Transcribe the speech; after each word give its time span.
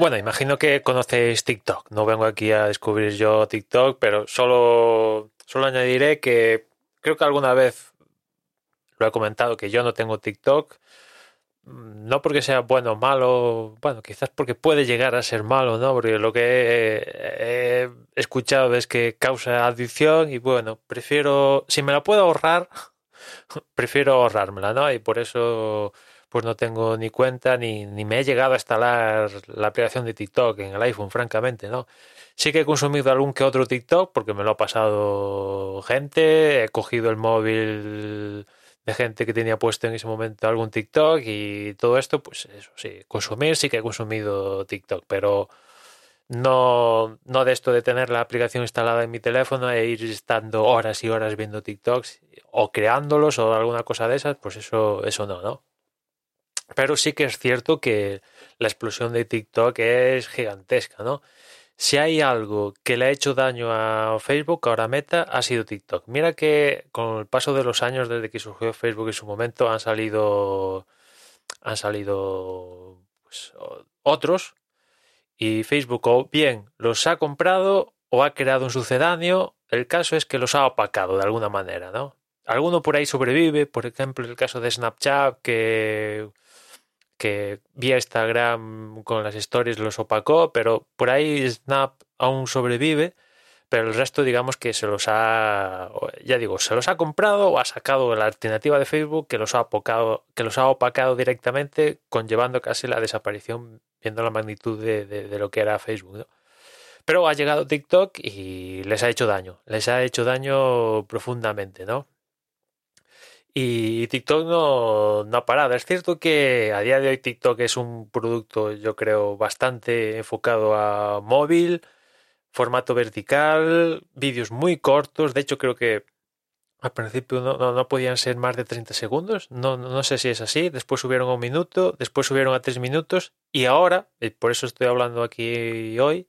Bueno, 0.00 0.16
imagino 0.16 0.56
que 0.58 0.80
conocéis 0.80 1.44
TikTok. 1.44 1.90
No 1.90 2.06
vengo 2.06 2.24
aquí 2.24 2.52
a 2.52 2.64
descubrir 2.68 3.12
yo 3.16 3.46
TikTok, 3.46 3.98
pero 4.00 4.26
solo, 4.26 5.30
solo 5.44 5.66
añadiré 5.66 6.20
que 6.20 6.68
creo 7.02 7.18
que 7.18 7.24
alguna 7.24 7.52
vez 7.52 7.92
lo 8.98 9.06
he 9.06 9.10
comentado 9.10 9.58
que 9.58 9.68
yo 9.68 9.82
no 9.82 9.92
tengo 9.92 10.18
TikTok. 10.18 10.78
No 11.64 12.22
porque 12.22 12.40
sea 12.40 12.60
bueno 12.60 12.92
o 12.92 12.96
malo, 12.96 13.76
bueno, 13.82 14.00
quizás 14.02 14.30
porque 14.30 14.54
puede 14.54 14.86
llegar 14.86 15.14
a 15.14 15.22
ser 15.22 15.42
malo, 15.44 15.76
¿no? 15.76 15.92
Porque 15.92 16.18
lo 16.18 16.32
que 16.32 16.40
he, 16.42 17.84
he 17.84 17.90
escuchado 18.16 18.74
es 18.76 18.86
que 18.86 19.16
causa 19.18 19.66
adicción 19.66 20.30
y 20.32 20.38
bueno, 20.38 20.78
prefiero, 20.86 21.66
si 21.68 21.82
me 21.82 21.92
la 21.92 22.02
puedo 22.02 22.22
ahorrar, 22.22 22.70
prefiero 23.74 24.14
ahorrármela, 24.14 24.72
¿no? 24.72 24.90
Y 24.92 24.98
por 24.98 25.18
eso 25.18 25.92
pues 26.30 26.44
no 26.44 26.56
tengo 26.56 26.96
ni 26.96 27.10
cuenta 27.10 27.56
ni, 27.56 27.86
ni 27.86 28.04
me 28.04 28.20
he 28.20 28.24
llegado 28.24 28.52
a 28.54 28.56
instalar 28.56 29.30
la 29.48 29.66
aplicación 29.66 30.04
de 30.06 30.14
TikTok 30.14 30.58
en 30.60 30.74
el 30.74 30.82
iPhone, 30.82 31.10
francamente, 31.10 31.68
¿no? 31.68 31.86
Sí 32.36 32.52
que 32.52 32.60
he 32.60 32.64
consumido 32.64 33.10
algún 33.10 33.34
que 33.34 33.44
otro 33.44 33.66
TikTok 33.66 34.12
porque 34.12 34.32
me 34.32 34.44
lo 34.44 34.52
ha 34.52 34.56
pasado 34.56 35.82
gente, 35.82 36.64
he 36.64 36.68
cogido 36.70 37.10
el 37.10 37.16
móvil 37.16 38.46
de 38.86 38.94
gente 38.94 39.26
que 39.26 39.34
tenía 39.34 39.58
puesto 39.58 39.88
en 39.88 39.94
ese 39.94 40.06
momento 40.06 40.48
algún 40.48 40.70
TikTok 40.70 41.20
y 41.24 41.74
todo 41.74 41.98
esto, 41.98 42.22
pues 42.22 42.46
eso 42.46 42.70
sí, 42.76 43.02
consumir 43.08 43.56
sí 43.56 43.68
que 43.68 43.78
he 43.78 43.82
consumido 43.82 44.64
TikTok, 44.66 45.04
pero 45.06 45.48
no, 46.28 47.18
no 47.24 47.44
de 47.44 47.52
esto 47.52 47.72
de 47.72 47.82
tener 47.82 48.10
la 48.10 48.20
aplicación 48.20 48.62
instalada 48.62 49.02
en 49.04 49.10
mi 49.10 49.20
teléfono 49.20 49.70
e 49.70 49.86
ir 49.86 50.04
estando 50.04 50.64
horas 50.64 51.02
y 51.04 51.08
horas 51.10 51.36
viendo 51.36 51.62
TikToks 51.62 52.20
o 52.52 52.72
creándolos 52.72 53.38
o 53.40 53.52
alguna 53.54 53.82
cosa 53.82 54.08
de 54.08 54.16
esas, 54.16 54.36
pues 54.36 54.56
eso, 54.56 55.04
eso 55.04 55.26
no, 55.26 55.42
¿no? 55.42 55.64
Pero 56.74 56.96
sí 56.96 57.12
que 57.12 57.24
es 57.24 57.38
cierto 57.38 57.80
que 57.80 58.22
la 58.58 58.68
explosión 58.68 59.12
de 59.12 59.24
TikTok 59.24 59.78
es 59.78 60.28
gigantesca, 60.28 61.02
¿no? 61.02 61.22
Si 61.76 61.96
hay 61.96 62.20
algo 62.20 62.74
que 62.84 62.98
le 62.98 63.06
ha 63.06 63.10
hecho 63.10 63.34
daño 63.34 63.72
a 63.72 64.18
Facebook, 64.20 64.68
ahora 64.68 64.86
Meta, 64.86 65.22
ha 65.22 65.40
sido 65.42 65.64
TikTok. 65.64 66.04
Mira 66.08 66.34
que 66.34 66.86
con 66.92 67.18
el 67.18 67.26
paso 67.26 67.54
de 67.54 67.64
los 67.64 67.82
años 67.82 68.08
desde 68.08 68.28
que 68.30 68.38
surgió 68.38 68.74
Facebook 68.74 69.08
en 69.08 69.14
su 69.14 69.26
momento 69.26 69.70
han 69.70 69.80
salido 69.80 70.86
han 71.62 71.76
salido 71.76 72.98
pues, 73.22 73.54
otros 74.02 74.54
y 75.36 75.64
Facebook 75.64 76.06
o 76.06 76.28
bien 76.30 76.70
los 76.76 77.06
ha 77.06 77.16
comprado 77.16 77.94
o 78.10 78.24
ha 78.24 78.34
creado 78.34 78.66
un 78.66 78.70
sucedáneo. 78.70 79.56
El 79.68 79.86
caso 79.86 80.16
es 80.16 80.26
que 80.26 80.38
los 80.38 80.54
ha 80.54 80.66
opacado 80.66 81.16
de 81.16 81.24
alguna 81.24 81.48
manera, 81.48 81.90
¿no? 81.92 82.16
Alguno 82.46 82.82
por 82.82 82.96
ahí 82.96 83.06
sobrevive, 83.06 83.66
por 83.66 83.86
ejemplo, 83.86 84.24
el 84.26 84.36
caso 84.36 84.60
de 84.60 84.70
Snapchat 84.70 85.40
que 85.42 86.30
que 87.20 87.60
vía 87.74 87.96
Instagram 87.96 89.02
con 89.04 89.22
las 89.22 89.34
stories 89.34 89.78
los 89.78 89.98
opacó, 89.98 90.54
pero 90.54 90.86
por 90.96 91.10
ahí 91.10 91.48
Snap 91.50 92.00
aún 92.16 92.46
sobrevive, 92.46 93.14
pero 93.68 93.88
el 93.88 93.94
resto 93.94 94.22
digamos 94.24 94.56
que 94.56 94.72
se 94.72 94.86
los 94.86 95.04
ha, 95.06 95.90
ya 96.24 96.38
digo, 96.38 96.58
se 96.58 96.74
los 96.74 96.88
ha 96.88 96.96
comprado 96.96 97.50
o 97.50 97.58
ha 97.58 97.66
sacado 97.66 98.16
la 98.16 98.24
alternativa 98.24 98.78
de 98.78 98.86
Facebook 98.86 99.28
que 99.28 99.36
los 99.36 99.54
ha 99.54 99.60
opacado, 99.60 100.24
que 100.34 100.44
los 100.44 100.56
ha 100.56 100.66
opacado 100.68 101.14
directamente, 101.14 102.00
conllevando 102.08 102.62
casi 102.62 102.86
la 102.86 103.00
desaparición, 103.00 103.82
viendo 104.02 104.22
la 104.22 104.30
magnitud 104.30 104.82
de, 104.82 105.04
de, 105.04 105.38
lo 105.38 105.50
que 105.50 105.60
era 105.60 105.78
Facebook. 105.78 106.26
Pero 107.04 107.28
ha 107.28 107.34
llegado 107.34 107.66
TikTok 107.66 108.18
y 108.18 108.82
les 108.84 109.02
ha 109.02 109.10
hecho 109.10 109.26
daño, 109.26 109.60
les 109.66 109.88
ha 109.88 110.02
hecho 110.02 110.24
daño 110.24 111.06
profundamente, 111.06 111.84
¿no? 111.84 112.06
Y 113.54 114.06
TikTok 114.08 114.46
no, 114.46 115.24
no 115.24 115.38
ha 115.38 115.46
parado. 115.46 115.74
Es 115.74 115.84
cierto 115.84 116.18
que 116.18 116.72
a 116.74 116.80
día 116.80 117.00
de 117.00 117.08
hoy 117.08 117.18
TikTok 117.18 117.58
es 117.60 117.76
un 117.76 118.08
producto, 118.10 118.72
yo 118.72 118.96
creo, 118.96 119.36
bastante 119.36 120.18
enfocado 120.18 120.74
a 120.74 121.20
móvil, 121.20 121.82
formato 122.52 122.94
vertical, 122.94 124.04
vídeos 124.14 124.50
muy 124.50 124.76
cortos. 124.78 125.34
De 125.34 125.40
hecho, 125.40 125.58
creo 125.58 125.74
que 125.74 126.04
al 126.80 126.92
principio 126.92 127.40
no, 127.40 127.72
no, 127.72 127.88
podían 127.88 128.16
ser 128.16 128.36
más 128.36 128.56
de 128.56 128.64
30 128.64 128.94
segundos. 128.94 129.50
No, 129.50 129.76
no 129.76 130.02
sé 130.02 130.18
si 130.18 130.28
es 130.28 130.40
así. 130.40 130.70
Después 130.70 131.00
subieron 131.00 131.28
a 131.28 131.34
un 131.34 131.40
minuto, 131.40 131.94
después 131.98 132.26
subieron 132.26 132.54
a 132.54 132.62
tres 132.62 132.78
minutos. 132.78 133.34
Y 133.52 133.66
ahora, 133.66 134.08
por 134.38 134.50
eso 134.50 134.66
estoy 134.66 134.86
hablando 134.86 135.22
aquí 135.22 135.98
hoy, 135.98 136.26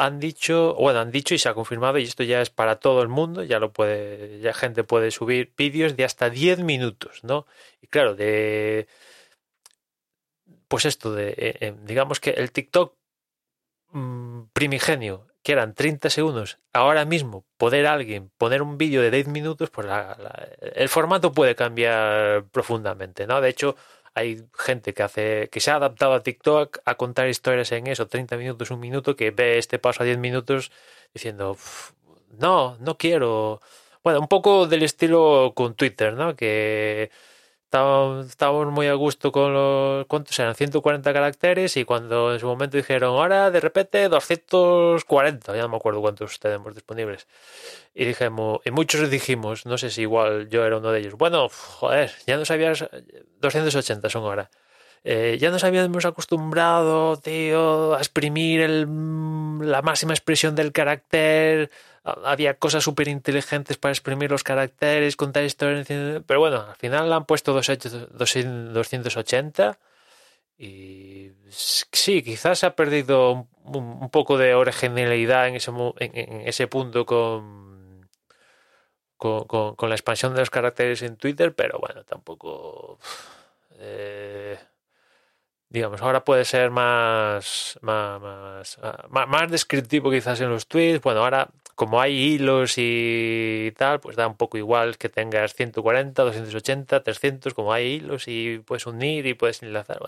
han 0.00 0.18
dicho, 0.18 0.74
bueno, 0.76 1.00
han 1.00 1.10
dicho 1.10 1.34
y 1.34 1.38
se 1.38 1.50
ha 1.50 1.54
confirmado, 1.54 1.98
y 1.98 2.04
esto 2.04 2.22
ya 2.22 2.40
es 2.40 2.48
para 2.48 2.76
todo 2.76 3.02
el 3.02 3.08
mundo, 3.08 3.42
ya 3.44 3.58
lo 3.58 3.70
puede, 3.70 4.40
ya 4.40 4.54
gente 4.54 4.82
puede 4.82 5.10
subir 5.10 5.52
vídeos 5.58 5.94
de 5.94 6.04
hasta 6.04 6.30
10 6.30 6.60
minutos, 6.60 7.22
¿no? 7.22 7.46
Y 7.82 7.86
claro, 7.86 8.14
de 8.14 8.88
pues 10.68 10.86
esto 10.86 11.12
de 11.12 11.30
eh, 11.30 11.56
eh, 11.60 11.74
digamos 11.84 12.18
que 12.18 12.30
el 12.30 12.50
TikTok 12.50 12.94
mm, 13.92 14.44
primigenio, 14.54 15.26
que 15.42 15.52
eran 15.52 15.74
30 15.74 16.08
segundos, 16.08 16.58
ahora 16.72 17.04
mismo 17.04 17.44
poder 17.58 17.86
alguien 17.86 18.30
poner 18.38 18.62
un 18.62 18.78
vídeo 18.78 19.02
de 19.02 19.10
10 19.10 19.28
minutos, 19.28 19.68
pues 19.68 19.86
el 20.60 20.88
formato 20.88 21.32
puede 21.32 21.54
cambiar 21.54 22.44
profundamente, 22.52 23.26
¿no? 23.26 23.42
De 23.42 23.50
hecho, 23.50 23.76
hay 24.14 24.44
gente 24.58 24.94
que 24.94 25.02
hace 25.02 25.48
que 25.50 25.60
se 25.60 25.70
ha 25.70 25.76
adaptado 25.76 26.14
a 26.14 26.22
TikTok 26.22 26.78
a 26.84 26.96
contar 26.96 27.28
historias 27.28 27.72
en 27.72 27.86
eso, 27.86 28.08
30 28.08 28.36
minutos, 28.36 28.70
un 28.70 28.80
minuto, 28.80 29.16
que 29.16 29.30
ve 29.30 29.58
este 29.58 29.78
paso 29.78 30.02
a 30.02 30.06
10 30.06 30.18
minutos 30.18 30.72
diciendo, 31.14 31.56
no, 32.38 32.76
no 32.80 32.96
quiero. 32.98 33.60
Bueno, 34.02 34.20
un 34.20 34.28
poco 34.28 34.66
del 34.66 34.82
estilo 34.82 35.52
con 35.54 35.74
Twitter, 35.74 36.14
¿no? 36.14 36.36
Que 36.36 37.10
estábamos, 37.70 38.72
muy 38.72 38.88
a 38.88 38.94
gusto 38.94 39.30
con 39.30 39.54
los, 39.54 40.06
¿cuántos 40.06 40.38
eran? 40.38 40.54
140 40.54 41.12
caracteres 41.12 41.76
y 41.76 41.84
cuando 41.84 42.32
en 42.32 42.40
su 42.40 42.46
momento 42.46 42.76
dijeron, 42.76 43.10
ahora 43.10 43.50
de 43.50 43.60
repente 43.60 44.08
240, 44.08 45.54
ya 45.54 45.62
no 45.62 45.68
me 45.68 45.76
acuerdo 45.76 46.00
cuántos 46.00 46.40
tenemos 46.40 46.74
disponibles. 46.74 47.28
Y 47.94 48.04
dijimos, 48.04 48.60
y 48.64 48.70
muchos 48.72 49.08
dijimos, 49.08 49.66
no 49.66 49.78
sé 49.78 49.90
si 49.90 50.02
igual 50.02 50.48
yo 50.48 50.64
era 50.64 50.78
uno 50.78 50.90
de 50.90 51.00
ellos, 51.00 51.14
bueno, 51.14 51.48
joder, 51.48 52.10
ya 52.26 52.36
no 52.36 52.44
sabías, 52.44 52.88
280 53.40 54.10
son 54.10 54.24
ahora. 54.24 54.50
Eh, 55.02 55.38
ya 55.40 55.50
nos 55.50 55.64
habíamos 55.64 56.04
acostumbrado, 56.04 57.16
tío, 57.16 57.94
a 57.94 57.98
exprimir 57.98 58.60
el, 58.60 58.86
la 59.60 59.80
máxima 59.82 60.12
expresión 60.12 60.54
del 60.54 60.72
carácter. 60.72 61.70
Había 62.24 62.54
cosas 62.54 62.84
súper 62.84 63.08
inteligentes 63.08 63.76
para 63.76 63.92
exprimir 63.92 64.30
los 64.30 64.44
caracteres, 64.44 65.16
contar 65.16 65.44
historias. 65.44 65.86
Pero 65.88 66.40
bueno, 66.40 66.64
al 66.68 66.76
final 66.76 67.12
han 67.12 67.24
puesto 67.24 67.52
280. 67.52 69.78
Y 70.58 71.32
sí, 71.48 72.22
quizás 72.22 72.58
se 72.58 72.66
ha 72.66 72.76
perdido 72.76 73.48
un, 73.64 74.10
poco 74.10 74.36
de 74.36 74.54
originalidad 74.54 75.48
en 75.48 75.56
ese, 75.56 75.70
en, 75.98 76.42
ese 76.42 76.66
punto 76.66 77.06
con, 77.06 78.06
con, 79.16 79.44
con, 79.46 79.88
la 79.88 79.94
expansión 79.94 80.34
de 80.34 80.40
los 80.40 80.50
caracteres 80.50 81.00
en 81.02 81.16
Twitter, 81.16 81.54
pero 81.54 81.78
bueno, 81.78 82.04
tampoco. 82.04 82.98
Eh, 83.78 84.58
digamos, 85.70 86.02
ahora 86.02 86.24
puede 86.24 86.44
ser 86.44 86.70
más, 86.70 87.78
más, 87.80 88.78
ah, 88.82 89.06
más, 89.08 89.28
más, 89.28 89.50
descriptivo 89.50 90.10
quizás 90.10 90.40
en 90.40 90.50
los 90.50 90.66
tweets. 90.66 91.00
Bueno, 91.00 91.20
ahora 91.20 91.48
como 91.80 91.98
hay 91.98 92.14
hilos 92.14 92.74
y 92.76 93.72
tal, 93.78 94.00
pues 94.00 94.14
da 94.14 94.26
un 94.26 94.36
poco 94.36 94.58
igual 94.58 94.98
que 94.98 95.08
tengas 95.08 95.54
140, 95.54 96.22
280, 96.24 97.02
300, 97.02 97.54
como 97.54 97.72
hay 97.72 97.94
hilos 97.94 98.24
y 98.28 98.58
puedes 98.58 98.84
unir 98.84 99.24
y 99.24 99.32
puedes 99.32 99.62
enlazar. 99.62 99.98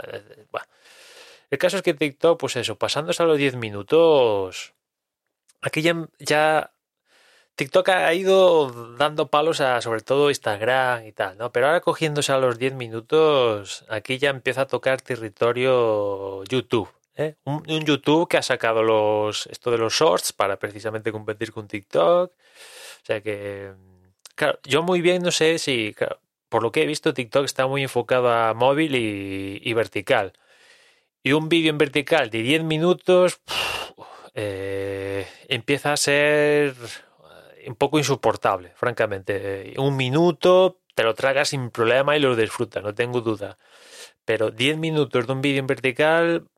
El 1.50 1.58
caso 1.58 1.78
es 1.78 1.82
que 1.82 1.94
TikTok, 1.94 2.38
pues 2.38 2.56
eso, 2.56 2.76
pasándose 2.76 3.22
a 3.22 3.26
los 3.26 3.38
10 3.38 3.56
minutos, 3.56 4.74
aquí 5.62 5.80
ya, 5.80 5.96
ya 6.18 6.72
TikTok 7.54 7.88
ha 7.88 8.12
ido 8.12 8.70
dando 8.98 9.28
palos 9.28 9.62
a 9.62 9.80
sobre 9.80 10.02
todo 10.02 10.28
Instagram 10.28 11.06
y 11.06 11.12
tal, 11.12 11.38
¿no? 11.38 11.52
Pero 11.52 11.68
ahora 11.68 11.80
cogiéndose 11.80 12.32
a 12.32 12.36
los 12.36 12.58
10 12.58 12.74
minutos, 12.74 13.86
aquí 13.88 14.18
ya 14.18 14.28
empieza 14.28 14.62
a 14.62 14.66
tocar 14.66 15.00
territorio 15.00 16.44
YouTube. 16.44 16.90
¿Eh? 17.16 17.36
Un, 17.44 17.84
YouTube 17.84 18.28
que 18.28 18.36
ha 18.36 18.42
sacado 18.42 18.82
los 18.82 19.46
esto 19.46 19.70
de 19.70 19.78
los 19.78 19.92
shorts 19.92 20.32
para 20.32 20.58
precisamente 20.58 21.12
competir 21.12 21.52
con 21.52 21.68
TikTok. 21.68 22.32
O 22.32 23.04
sea 23.04 23.20
que, 23.20 23.72
claro, 24.34 24.58
yo 24.64 24.82
muy 24.82 25.00
bien 25.00 25.22
no 25.22 25.30
sé 25.30 25.58
si, 25.58 25.94
por 26.48 26.62
lo 26.62 26.72
que 26.72 26.82
he 26.82 26.86
visto, 26.86 27.14
TikTok 27.14 27.44
está 27.44 27.66
muy 27.66 27.82
enfocado 27.82 28.30
a 28.30 28.54
móvil 28.54 28.94
y, 28.94 29.72
vertical. 29.74 30.32
Y 31.22 31.32
un 31.32 31.48
vídeo 31.48 31.70
en 31.70 31.78
vertical 31.78 32.30
de 32.30 32.42
10 32.42 32.64
minutos 32.64 33.40
eh, 34.34 35.26
empieza 35.48 35.92
a 35.92 35.96
ser 35.96 36.74
un 37.66 37.76
poco 37.76 37.98
insoportable, 37.98 38.72
francamente. 38.74 39.74
Un 39.78 39.96
minuto 39.96 40.80
te 40.94 41.04
lo 41.04 41.14
tragas 41.14 41.48
sin 41.50 41.70
problema 41.70 42.16
y 42.16 42.20
lo 42.20 42.36
disfrutas, 42.36 42.82
no 42.82 42.94
tengo 42.94 43.20
duda. 43.20 43.56
Pero 44.24 44.50
10 44.50 44.78
minutos 44.78 45.26
de 45.26 45.32
un 45.32 45.40
vídeo 45.40 45.60
en 45.60 45.66
vertical, 45.66 46.48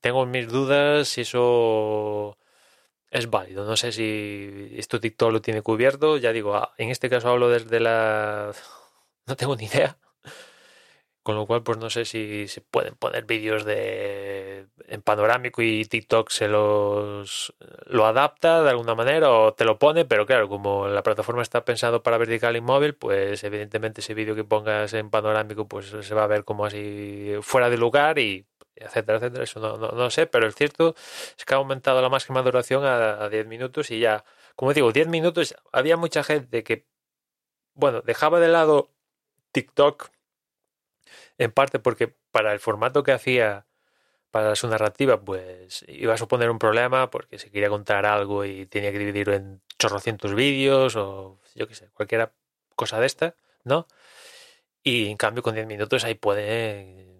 tengo 0.00 0.26
mis 0.26 0.48
dudas 0.48 1.08
si 1.08 1.22
eso 1.22 2.38
es 3.10 3.30
válido. 3.30 3.64
No 3.64 3.76
sé 3.76 3.92
si 3.92 4.72
esto 4.76 5.00
TikTok 5.00 5.32
lo 5.32 5.40
tiene 5.42 5.62
cubierto. 5.62 6.16
Ya 6.18 6.32
digo, 6.32 6.54
ah, 6.56 6.74
en 6.78 6.90
este 6.90 7.10
caso 7.10 7.28
hablo 7.30 7.48
desde 7.48 7.80
la... 7.80 8.52
No 9.26 9.36
tengo 9.36 9.56
ni 9.56 9.64
idea. 9.66 9.98
con 11.22 11.34
lo 11.34 11.46
cual, 11.46 11.64
pues 11.64 11.78
no 11.78 11.90
sé 11.90 12.04
si 12.04 12.46
se 12.46 12.60
pueden 12.60 12.94
poner 12.94 13.24
vídeos 13.24 13.64
de 13.64 14.68
en 14.86 15.02
panorámico 15.02 15.62
y 15.62 15.84
TikTok 15.84 16.30
se 16.30 16.46
los 16.46 17.52
lo 17.86 18.06
adapta 18.06 18.62
de 18.62 18.70
alguna 18.70 18.94
manera 18.94 19.30
o 19.32 19.52
te 19.52 19.64
lo 19.64 19.78
pone, 19.78 20.04
pero 20.04 20.26
claro, 20.26 20.48
como 20.48 20.86
la 20.86 21.02
plataforma 21.02 21.42
está 21.42 21.64
pensado 21.64 22.02
para 22.04 22.18
vertical 22.18 22.54
y 22.56 22.60
móvil, 22.60 22.94
pues 22.94 23.42
evidentemente 23.42 24.00
ese 24.00 24.14
vídeo 24.14 24.36
que 24.36 24.44
pongas 24.44 24.94
en 24.94 25.10
panorámico, 25.10 25.66
pues 25.66 25.86
se 26.00 26.14
va 26.14 26.24
a 26.24 26.28
ver 26.28 26.44
como 26.44 26.64
así 26.66 27.32
fuera 27.42 27.70
de 27.70 27.78
lugar 27.78 28.20
y 28.20 28.46
etcétera, 28.76 29.18
etcétera. 29.18 29.44
Eso 29.44 29.60
no, 29.60 29.76
no, 29.76 30.10
sé, 30.10 30.26
pero 30.26 30.46
el 30.46 30.54
cierto 30.54 30.94
es 31.38 31.44
que 31.44 31.54
ha 31.54 31.58
aumentado 31.58 32.00
la 32.02 32.08
máxima 32.08 32.42
duración 32.42 32.84
a, 32.84 33.24
a 33.24 33.28
10 33.28 33.46
minutos 33.46 33.90
y 33.90 34.00
ya, 34.00 34.24
como 34.54 34.72
digo, 34.72 34.92
10 34.92 35.08
minutos, 35.08 35.56
había 35.72 35.96
mucha 35.96 36.22
gente 36.24 36.64
que, 36.64 36.86
bueno, 37.74 38.02
dejaba 38.02 38.40
de 38.40 38.48
lado 38.48 38.92
TikTok 39.52 40.10
en 41.38 41.52
parte 41.52 41.78
porque 41.78 42.14
para 42.30 42.52
el 42.52 42.60
formato 42.60 43.02
que 43.02 43.12
hacía 43.12 43.66
para 44.30 44.54
su 44.56 44.68
narrativa, 44.68 45.20
pues 45.20 45.84
iba 45.88 46.14
a 46.14 46.18
suponer 46.18 46.50
un 46.50 46.58
problema 46.58 47.10
porque 47.10 47.38
se 47.38 47.50
quería 47.50 47.70
contar 47.70 48.04
algo 48.04 48.44
y 48.44 48.66
tenía 48.66 48.92
que 48.92 48.98
dividirlo 48.98 49.34
en 49.34 49.62
chorrocientos 49.78 50.34
vídeos 50.34 50.96
o 50.96 51.40
yo 51.54 51.66
qué 51.66 51.74
sé, 51.74 51.88
cualquier 51.94 52.32
cosa 52.74 53.00
de 53.00 53.06
esta, 53.06 53.34
¿no? 53.64 53.86
Y 54.82 55.10
en 55.10 55.16
cambio 55.16 55.42
con 55.42 55.54
10 55.54 55.66
minutos 55.66 56.04
ahí 56.04 56.14
puede, 56.14 57.15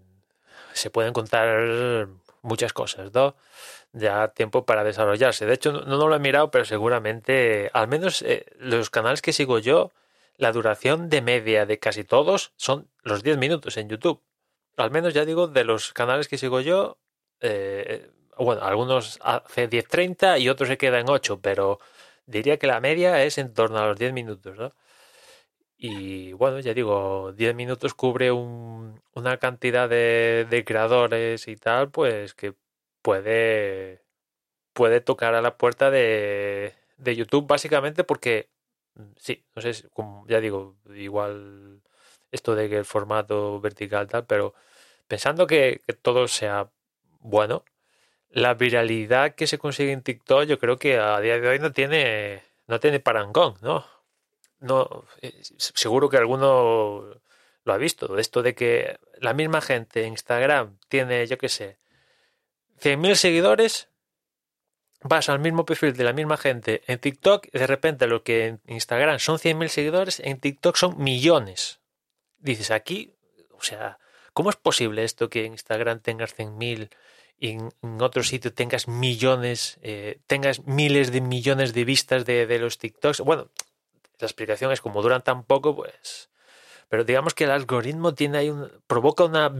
se 0.78 0.90
pueden 0.90 1.12
contar 1.12 2.08
muchas 2.42 2.72
cosas, 2.72 3.12
¿no? 3.12 3.36
Ya 3.92 4.28
tiempo 4.28 4.64
para 4.66 4.84
desarrollarse. 4.84 5.46
De 5.46 5.54
hecho, 5.54 5.72
no, 5.72 6.08
lo 6.08 6.14
he 6.14 6.18
mirado, 6.18 6.50
pero 6.50 6.64
seguramente, 6.64 7.70
al 7.72 7.88
menos 7.88 8.22
eh, 8.22 8.46
los 8.58 8.90
canales 8.90 9.22
que 9.22 9.32
sigo 9.32 9.58
yo, 9.58 9.92
la 10.36 10.52
duración 10.52 11.08
de 11.08 11.22
media 11.22 11.66
de 11.66 11.78
casi 11.78 12.04
todos 12.04 12.52
son 12.56 12.88
los 13.02 13.22
10 13.22 13.38
minutos 13.38 13.76
en 13.76 13.88
YouTube. 13.88 14.22
Al 14.76 14.90
menos 14.90 15.14
ya 15.14 15.24
digo, 15.24 15.48
de 15.48 15.64
los 15.64 15.92
canales 15.92 16.28
que 16.28 16.38
sigo 16.38 16.60
yo, 16.60 16.98
eh, 17.40 18.10
bueno, 18.36 18.62
algunos 18.62 19.18
hace 19.22 19.68
10-30 19.68 20.40
y 20.40 20.48
otros 20.48 20.68
se 20.68 20.76
quedan 20.76 21.00
en 21.00 21.10
8, 21.10 21.40
pero 21.40 21.80
diría 22.26 22.58
que 22.58 22.66
la 22.66 22.80
media 22.80 23.22
es 23.24 23.38
en 23.38 23.54
torno 23.54 23.78
a 23.78 23.86
los 23.86 23.98
10 23.98 24.12
minutos, 24.12 24.56
¿no? 24.58 24.72
Y 25.78 26.32
bueno, 26.32 26.60
ya 26.60 26.74
digo, 26.74 27.32
10 27.32 27.54
minutos 27.54 27.94
cubre 27.94 28.32
un, 28.32 29.00
una 29.14 29.36
cantidad 29.38 29.88
de, 29.88 30.64
creadores 30.66 31.48
y 31.48 31.56
tal, 31.56 31.90
pues 31.90 32.34
que 32.34 32.54
puede, 33.02 34.02
puede 34.74 35.00
tocar 35.00 35.34
a 35.34 35.42
la 35.42 35.56
puerta 35.58 35.90
de, 35.90 36.74
de 36.98 37.16
YouTube 37.16 37.46
básicamente 37.46 38.04
porque 38.04 38.50
Sí, 39.18 39.44
no 39.54 39.62
sé, 39.62 39.72
ya 40.26 40.40
digo, 40.40 40.76
igual 40.94 41.82
esto 42.30 42.54
de 42.54 42.68
que 42.68 42.78
el 42.78 42.84
formato 42.84 43.60
vertical 43.60 44.08
tal, 44.08 44.26
pero 44.26 44.54
pensando 45.08 45.46
que, 45.46 45.82
todo 46.02 46.28
sea 46.28 46.70
bueno, 47.20 47.64
la 48.30 48.54
viralidad 48.54 49.34
que 49.34 49.46
se 49.46 49.58
consigue 49.58 49.92
en 49.92 50.02
TikTok 50.02 50.44
yo 50.44 50.58
creo 50.58 50.78
que 50.78 50.98
a 50.98 51.20
día 51.20 51.40
de 51.40 51.48
hoy 51.48 51.58
no 51.60 51.72
tiene 51.72 52.42
no 52.68 52.80
tiene 52.80 53.00
parangón, 53.00 53.56
¿no? 53.62 53.86
No 54.60 55.04
eh, 55.22 55.40
seguro 55.56 56.08
que 56.08 56.16
alguno 56.16 57.20
lo 57.64 57.72
ha 57.72 57.76
visto, 57.78 58.16
esto 58.18 58.42
de 58.42 58.54
que 58.54 58.98
la 59.18 59.34
misma 59.34 59.60
gente 59.60 60.04
en 60.04 60.12
Instagram 60.12 60.78
tiene, 60.88 61.26
yo 61.26 61.36
qué 61.36 61.48
sé, 61.48 61.78
100.000 62.80 63.14
seguidores 63.14 63.88
vas 65.02 65.28
al 65.28 65.38
mismo 65.38 65.64
perfil 65.64 65.94
de 65.94 66.04
la 66.04 66.12
misma 66.12 66.36
gente 66.36 66.82
en 66.86 66.98
TikTok 66.98 67.50
de 67.52 67.66
repente 67.66 68.06
lo 68.06 68.22
que 68.22 68.46
en 68.46 68.60
Instagram 68.66 69.18
son 69.18 69.38
100.000 69.38 69.68
seguidores, 69.68 70.20
en 70.20 70.38
TikTok 70.38 70.76
son 70.76 71.02
millones. 71.02 71.80
Dices, 72.38 72.70
aquí, 72.70 73.14
o 73.52 73.62
sea, 73.62 73.98
¿cómo 74.32 74.50
es 74.50 74.56
posible 74.56 75.04
esto 75.04 75.28
que 75.28 75.44
en 75.44 75.52
Instagram 75.52 76.00
tengas 76.00 76.36
100.000 76.36 76.90
y 77.38 77.50
en, 77.50 77.70
otro 78.00 78.22
sitio 78.22 78.52
tengas 78.52 78.88
millones, 78.88 79.78
eh, 79.82 80.20
tengas 80.26 80.64
miles 80.66 81.12
de 81.12 81.20
millones 81.20 81.74
de 81.74 81.84
vistas 81.84 82.24
de, 82.24 82.46
de 82.46 82.58
los 82.58 82.78
TikToks? 82.78 83.20
Bueno, 83.20 83.50
la 84.18 84.26
explicación 84.26 84.72
es 84.72 84.80
como 84.80 85.02
duran 85.02 85.22
tan 85.22 85.44
poco, 85.44 85.74
pues... 85.74 86.30
Pero 86.88 87.02
digamos 87.04 87.34
que 87.34 87.44
el 87.44 87.50
algoritmo 87.50 88.14
tiene 88.14 88.38
ahí 88.38 88.50
un, 88.50 88.70
provoca 88.86 89.24
una 89.24 89.52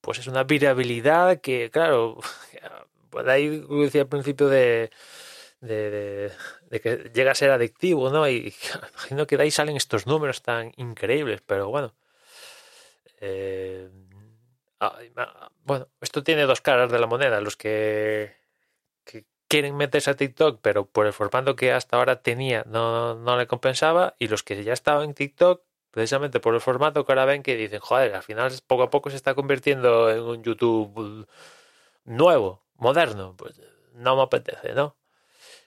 pues 0.00 0.18
es 0.18 0.26
una 0.26 0.44
virabilidad 0.44 1.40
que, 1.40 1.70
claro, 1.70 2.18
pues 3.10 3.26
ahí 3.28 3.64
decía 3.82 4.02
al 4.02 4.08
principio 4.08 4.48
de, 4.48 4.90
de, 5.60 6.32
que 6.82 7.10
llega 7.14 7.32
a 7.32 7.34
ser 7.34 7.50
adictivo, 7.50 8.10
¿no? 8.10 8.28
Y 8.28 8.54
imagino 8.92 9.26
que 9.26 9.36
de 9.36 9.44
ahí 9.44 9.50
salen 9.50 9.76
estos 9.76 10.06
números 10.06 10.42
tan 10.42 10.72
increíbles, 10.76 11.42
pero 11.46 11.68
bueno. 11.68 11.94
Eh, 13.20 13.90
bueno, 15.64 15.88
esto 16.00 16.22
tiene 16.22 16.42
dos 16.42 16.62
caras 16.62 16.90
de 16.90 16.98
la 16.98 17.06
moneda. 17.06 17.40
Los 17.40 17.56
que, 17.56 18.34
quieren 19.50 19.76
meterse 19.76 20.10
a 20.10 20.16
TikTok, 20.16 20.60
pero 20.62 20.86
por 20.86 21.06
el 21.06 21.12
formato 21.12 21.56
que 21.56 21.72
hasta 21.72 21.96
ahora 21.96 22.22
tenía 22.22 22.64
no, 22.68 23.16
no 23.16 23.36
le 23.36 23.48
compensaba, 23.48 24.14
y 24.20 24.28
los 24.28 24.44
que 24.44 24.62
ya 24.62 24.72
estaban 24.72 25.04
en 25.10 25.14
TikTok, 25.14 25.62
precisamente 25.90 26.38
por 26.40 26.54
el 26.54 26.60
formato 26.60 27.04
que 27.04 27.12
ahora 27.12 27.24
ven 27.24 27.42
que 27.42 27.56
dicen, 27.56 27.80
joder, 27.80 28.14
al 28.14 28.22
final 28.22 28.52
poco 28.68 28.84
a 28.84 28.90
poco 28.90 29.10
se 29.10 29.16
está 29.16 29.34
convirtiendo 29.34 30.08
en 30.10 30.20
un 30.22 30.44
YouTube 30.44 31.26
nuevo 32.04 32.62
moderno, 32.76 33.34
pues 33.36 33.60
no 33.94 34.16
me 34.16 34.22
apetece, 34.22 34.72
¿no? 34.74 34.96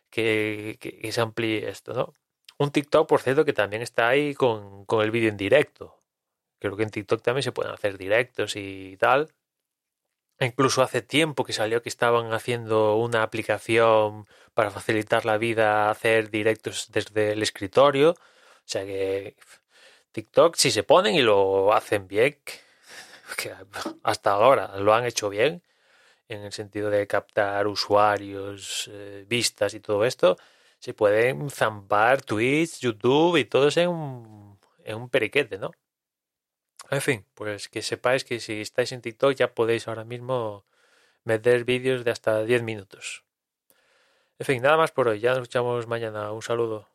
Que, 0.09 0.77
se 1.12 1.21
amplíe 1.21 1.69
esto, 1.69 1.94
¿no? 1.94 2.13
Un 2.57 2.71
TikTok, 2.71 3.07
por 3.07 3.21
cierto, 3.21 3.45
que 3.45 3.53
también 3.53 3.81
está 3.81 4.07
ahí 4.07 4.33
con, 4.35 4.85
con 4.85 5.03
el 5.03 5.12
vídeo 5.12 5.30
en 5.30 5.38
directo. 5.38 6.00
Creo 6.59 6.77
que 6.77 6.83
en 6.83 6.91
TikTok 6.91 7.21
también 7.21 7.44
se 7.44 7.51
pueden 7.51 7.74
hacer 7.74 7.97
directos 7.97 8.56
y 8.56 8.97
tal. 8.97 9.33
Incluso 10.45 10.81
hace 10.81 11.01
tiempo 11.01 11.44
que 11.44 11.54
salió 11.54 11.81
que 11.81 11.90
estaban 11.90 12.34
haciendo 12.34 12.98
una 12.98 13.24
aplicación 13.24 14.28
para 14.54 14.72
facilitar 14.72 15.25
la 15.25 15.38
vida, 15.38 15.90
hacer 15.90 16.30
directos 16.30 16.92
desde 16.92 17.31
el 17.34 17.44
escritorio. 17.44 18.12
O 18.12 18.66
sea 18.66 18.86
que 18.86 19.36
TikTok, 20.12 20.56
si 20.56 20.72
se 20.72 20.84
ponen 20.84 21.16
y 21.16 21.22
lo 21.22 21.74
hacen 21.74 22.07
bien, 22.07 22.38
que 23.38 23.54
hasta 24.04 24.31
ahora 24.31 24.78
lo 24.78 24.94
han 24.94 25.06
hecho 25.06 25.30
bien, 25.30 25.63
en 26.30 26.44
el 26.44 26.54
sentido 26.54 26.90
de 26.90 27.07
captar 27.07 27.68
usuarios, 27.68 28.90
eh, 28.92 29.25
vistas 29.28 29.74
y 29.74 29.80
todo 29.80 30.06
esto, 30.06 30.38
se 30.80 30.94
pueden 30.94 31.50
zampar 31.50 32.22
Twitch, 32.22 32.80
YouTube 32.80 33.38
y 33.38 33.45
todo 33.45 33.68
eso 33.69 33.81
en 33.81 33.90
un, 33.90 34.59
en 34.83 34.97
un 34.97 35.09
periquete, 35.09 35.57
¿no? 35.57 35.71
En 36.94 37.02
fin, 37.02 37.26
pues 37.33 37.69
que 37.69 37.81
sepáis 37.81 38.23
que 38.23 38.40
si 38.40 38.62
estáis 38.62 38.92
en 38.92 39.02
TikTok 39.02 39.33
ya 39.33 39.56
podéis 39.56 39.88
ahora 39.88 40.06
mismo 40.06 40.64
meter 41.23 41.66
vídeos 41.66 42.04
de 42.06 42.12
hasta 42.12 42.44
10 42.44 42.62
minutos. 42.62 43.23
En 44.38 44.45
fin, 44.45 44.62
nada 44.62 44.78
más 44.78 44.92
por 44.92 45.07
hoy. 45.07 45.19
Ya 45.19 45.31
nos 45.31 45.40
escuchamos 45.40 45.88
mañana. 45.88 46.31
Un 46.31 46.44
saludo. 46.44 46.93